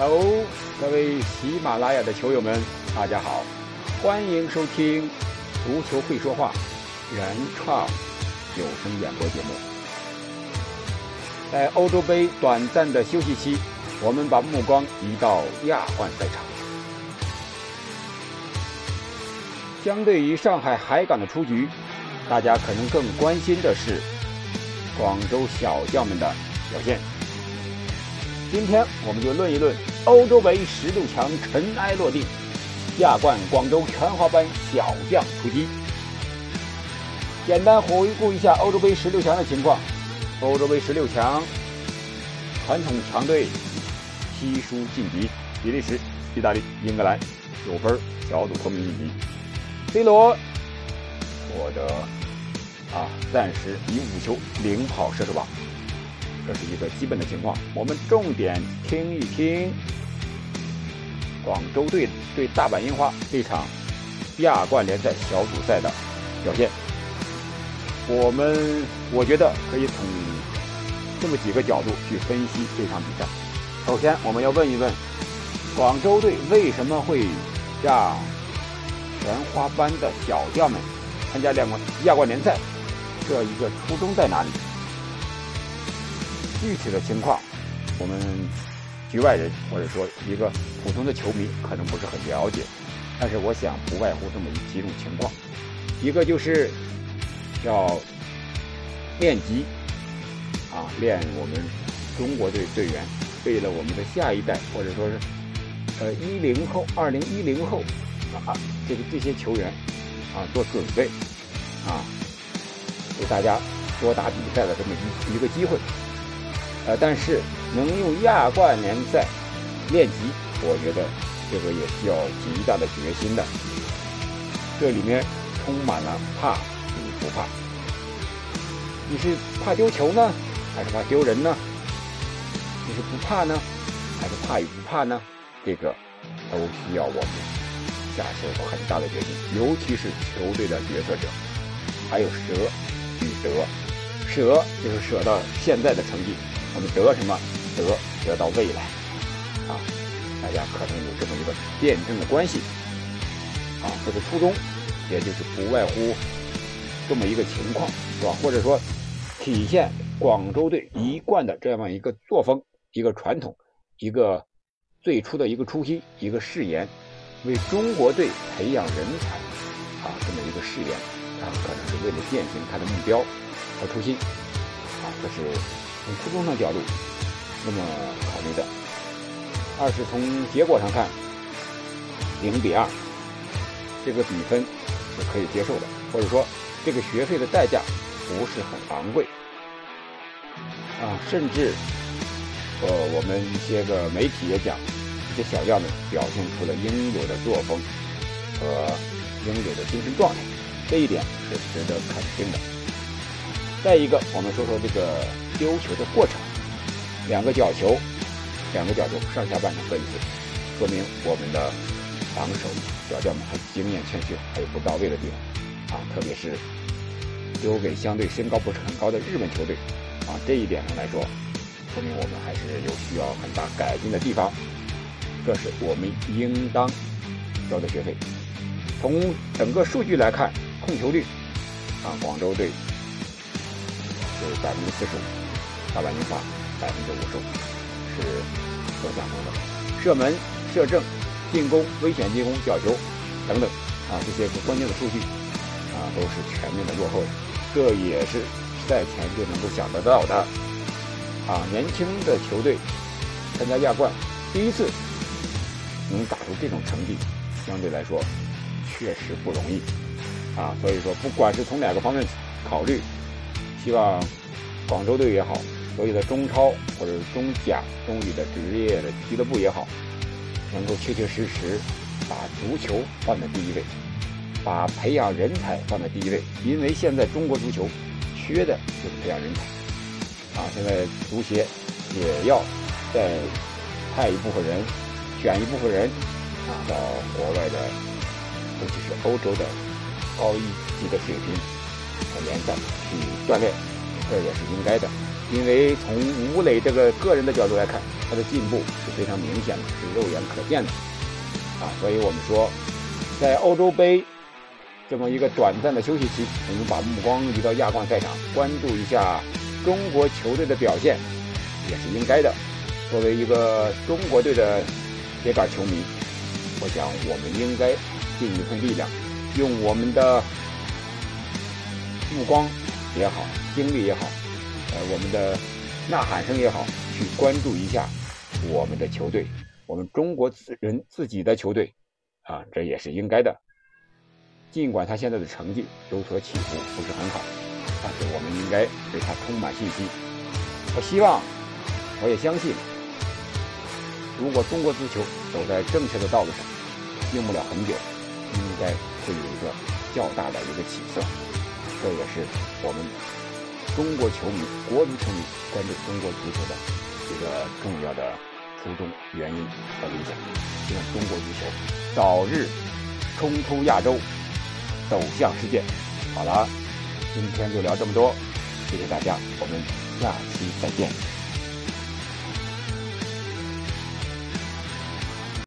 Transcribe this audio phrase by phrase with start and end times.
[0.00, 0.44] Hello，
[0.80, 2.62] 各位喜马拉雅的球友们，
[2.94, 3.42] 大家好，
[4.00, 5.02] 欢迎收听
[5.66, 6.52] 《足球会说话》
[7.16, 7.84] 原创
[8.56, 9.50] 有声演播节目。
[11.50, 13.56] 在欧洲杯短暂的休息期，
[14.00, 16.44] 我们把目光移到亚冠赛场。
[19.84, 21.68] 相对于上海海港的出局，
[22.30, 24.00] 大家可能更关心的是
[24.96, 26.32] 广州小将们的
[26.70, 27.17] 表现。
[28.50, 29.76] 今天我们就论一论
[30.06, 32.24] 欧洲杯十六强尘埃落定，
[32.98, 35.68] 亚冠广州全华班小将出击。
[37.46, 39.78] 简单回顾一下欧洲杯十六强的情况：
[40.40, 41.42] 欧洲杯十六强，
[42.64, 43.48] 传统强队
[44.40, 45.28] 悉数晋级，
[45.62, 46.00] 比利时、
[46.34, 47.20] 意大利、英格兰
[47.66, 49.10] 九分小组脱颖晋级。
[49.92, 50.34] C 罗
[51.52, 51.86] 获得
[52.96, 55.46] 啊暂时以五球领跑射手榜。
[56.48, 59.70] 这是一个基本的情况，我们重点听一听
[61.44, 63.66] 广州队对大阪樱花这场
[64.38, 65.92] 亚冠联赛小组赛的
[66.42, 66.70] 表现。
[68.08, 68.82] 我们
[69.12, 69.96] 我觉得可以从
[71.20, 73.28] 这么几个角度去分析这场比赛。
[73.86, 74.90] 首先，我们要问一问
[75.76, 77.26] 广州队为什么会
[77.82, 78.16] 让
[79.20, 80.80] 全华班的小将们
[81.30, 82.56] 参加亚冠亚冠联赛？
[83.28, 84.48] 这一个初衷在哪里？
[86.60, 87.38] 具体的情况，
[87.98, 88.18] 我们
[89.10, 90.50] 局外人或者说一个
[90.82, 92.62] 普通的球迷可能不是很了解，
[93.20, 95.32] 但是我想不外乎这么几种情况，
[96.02, 96.70] 一个就是
[97.64, 97.98] 要
[99.20, 99.64] 练级
[100.74, 101.62] 啊，练我们
[102.18, 103.04] 中国队队员，
[103.44, 105.18] 为了我们的下一代或者说是
[106.00, 107.82] 呃一零后、二零一零后
[108.46, 108.52] 啊
[108.88, 109.72] 这个这些球员
[110.34, 111.06] 啊做准备
[111.86, 112.02] 啊，
[113.18, 113.58] 给大家
[114.00, 114.90] 多打比赛的这么
[115.30, 115.78] 一一个机会。
[116.88, 117.42] 呃，但是
[117.76, 119.26] 能用亚冠联赛
[119.92, 120.14] 练级，
[120.62, 121.04] 我觉得
[121.52, 123.44] 这个也需要极大的决心的。
[124.80, 125.22] 这里面
[125.62, 127.44] 充满了怕与不怕。
[129.10, 130.32] 你是怕丢球呢，
[130.74, 131.54] 还是怕丢人呢？
[132.88, 133.54] 你是不怕呢，
[134.18, 135.20] 还是怕与不怕呢？
[135.66, 135.94] 这个
[136.50, 137.28] 都需要我们
[138.16, 139.28] 下下很大的决心，
[139.58, 141.28] 尤其是球队的决策者，
[142.08, 142.54] 还有舍
[143.20, 143.50] 与得。
[144.26, 146.34] 舍就是舍到现在的成绩。
[146.78, 147.36] 我们得什么？
[147.76, 147.82] 得
[148.24, 148.82] 得到未来
[149.66, 149.74] 啊！
[150.40, 152.60] 大家可能有这么一个辩证的关系
[153.82, 153.90] 啊。
[154.06, 154.54] 这个初衷，
[155.10, 156.14] 也就是不外乎
[157.08, 157.88] 这么一个情况，
[158.20, 158.32] 是吧？
[158.40, 158.78] 或者说
[159.40, 159.90] 体现
[160.20, 162.62] 广州队一贯的这样一个作风、
[162.92, 163.56] 一个传统、
[163.98, 164.46] 一个
[165.02, 166.86] 最初的一个初心、一个誓言，
[167.44, 169.36] 为中国队培养人才
[170.06, 170.92] 啊这么一个誓言，
[171.42, 173.18] 啊，可能是为了践行他的目标
[173.80, 175.10] 和初心啊。
[175.20, 175.87] 这是。
[176.08, 176.78] 从初衷的角度，
[177.66, 177.84] 那么
[178.32, 178.64] 考虑的；
[179.78, 180.18] 二是从
[180.54, 181.06] 结果上看，
[182.40, 182.88] 零比二，
[184.06, 186.46] 这个比分是可以接受的，或者说
[186.82, 187.82] 这个学费的代价
[188.26, 189.26] 不是很昂贵
[191.02, 191.12] 啊。
[191.30, 191.74] 甚至，
[192.80, 194.78] 呃，我们一些个媒体也讲，
[195.36, 197.78] 这些小将们表现出了应有的作风
[198.58, 198.64] 和
[199.44, 200.36] 应有的精神状态，
[200.88, 202.58] 这一点是值得肯定的。
[203.84, 205.22] 再一个，我们说说这个
[205.58, 206.36] 丢球的过程，
[207.28, 207.98] 两个角球，
[208.72, 210.06] 两个角球上下半场各一次，
[210.78, 211.72] 说明我们的
[212.32, 212.68] 防守
[213.10, 215.22] 小将们还经验欠缺，还有不到位的地
[215.88, 216.56] 方啊，特别是
[217.60, 219.74] 丢给相对身高不是很高的日本球队
[220.28, 221.20] 啊，这一点上来说，
[221.92, 224.52] 说明我们还是有需要很大改进的地方，
[225.44, 226.88] 这是我们应当
[227.68, 228.14] 交的学费。
[229.00, 231.24] 从整个数据来看，控球率
[232.04, 232.70] 啊，广州队。
[234.40, 235.18] 是百分之四十五，
[235.94, 236.36] 大阪樱花
[236.80, 237.42] 百分之五十五，
[238.14, 238.22] 是
[239.00, 240.34] 所讲中的射门、
[240.72, 241.02] 射正、
[241.52, 242.94] 进攻、危险进攻、角球
[243.48, 243.68] 等等
[244.10, 245.18] 啊，这些关键的数据
[245.94, 247.26] 啊，都是全面的落后的。
[247.74, 248.40] 这也是
[248.86, 250.34] 赛前就能够想得到的
[251.46, 251.66] 啊。
[251.72, 252.76] 年轻的球队
[253.58, 254.10] 参加亚冠，
[254.52, 254.88] 第一次
[256.10, 257.16] 能打出这种成绩，
[257.66, 258.20] 相对来说
[258.90, 259.80] 确实不容易
[260.58, 260.74] 啊。
[260.80, 262.24] 所以说，不管是从哪个方面
[262.68, 263.00] 考虑。
[263.84, 264.20] 希望
[264.88, 265.54] 广州队也好，
[265.98, 269.84] 所有的中超或者中甲、中乙的职业的俱乐部也好，
[270.72, 271.76] 能够切切实实
[272.28, 273.82] 把足球放在第一位，
[274.62, 276.40] 把培养人才放在第一位。
[276.64, 277.88] 因为现在中国足球
[278.36, 279.62] 缺的就是培养人才
[280.60, 280.70] 啊！
[280.72, 281.66] 现在足协
[282.14, 282.62] 也要
[283.12, 283.36] 再
[284.14, 284.78] 派一部分人，
[285.42, 286.08] 选一部分人
[286.70, 286.94] 啊，到
[287.36, 287.78] 国外的，
[288.80, 289.64] 尤其是欧洲的
[290.38, 290.60] 高一
[291.02, 291.58] 级的水平。
[292.44, 292.72] 联赛
[293.10, 293.72] 去锻炼，
[294.30, 295.08] 这也是应该的
[295.52, 296.14] 因为从
[296.54, 300.90] 吴磊这个个人的角度来看，他的进步是非常明显的，是肉眼可见的
[301.80, 301.88] 啊。
[302.00, 302.70] 所以我们说，
[303.40, 304.22] 在欧洲杯
[305.08, 309.40] 这么一个短暂的休息期，我们把目光移到亚冠赛场，关注一下
[309.84, 311.16] 中国球队的表现，
[311.90, 312.52] 也是应该的。
[313.10, 314.82] 作为一个中国队的
[315.42, 316.02] 铁杆球迷，
[316.80, 317.92] 我想我们应该
[318.38, 319.08] 尽一份力量，
[319.56, 320.42] 用我们的
[322.36, 322.68] 目光
[323.18, 324.20] 也好，精力也好。
[324.90, 325.56] 呃，我们的
[326.08, 326.84] 呐喊声也好，
[327.16, 328.08] 去关注一下
[328.70, 329.46] 我们的球队，
[329.86, 331.94] 我们中国自人自己的球队，
[332.42, 333.54] 啊，这也是应该的。
[334.70, 337.40] 尽管他现在的成绩有所起伏，不是很好，
[338.02, 340.06] 但是我们应该对他充满信心。
[340.96, 341.40] 我希望，
[342.22, 342.72] 我也相信，
[344.40, 345.20] 如果中国足球
[345.52, 346.60] 走在正确的道路上，
[347.36, 347.92] 用不了很久，
[348.54, 348.88] 应该
[349.24, 349.68] 会有一个
[350.14, 351.20] 较大的一个起色。
[352.02, 352.44] 这也是
[352.82, 353.38] 我们。
[353.98, 355.42] 中国球迷、国足球迷
[355.74, 356.74] 关注中国足球的
[357.34, 358.32] 一个重要的
[358.80, 360.36] 初衷、原因和理想，
[360.86, 361.66] 希望中国足球
[362.14, 362.68] 早日
[363.40, 364.16] 冲出亚洲，
[365.10, 365.82] 走向世界。
[366.32, 366.68] 好了，
[367.34, 368.32] 今天就聊这么多，
[368.88, 369.82] 谢谢大家，我们
[370.20, 371.37] 下期再见。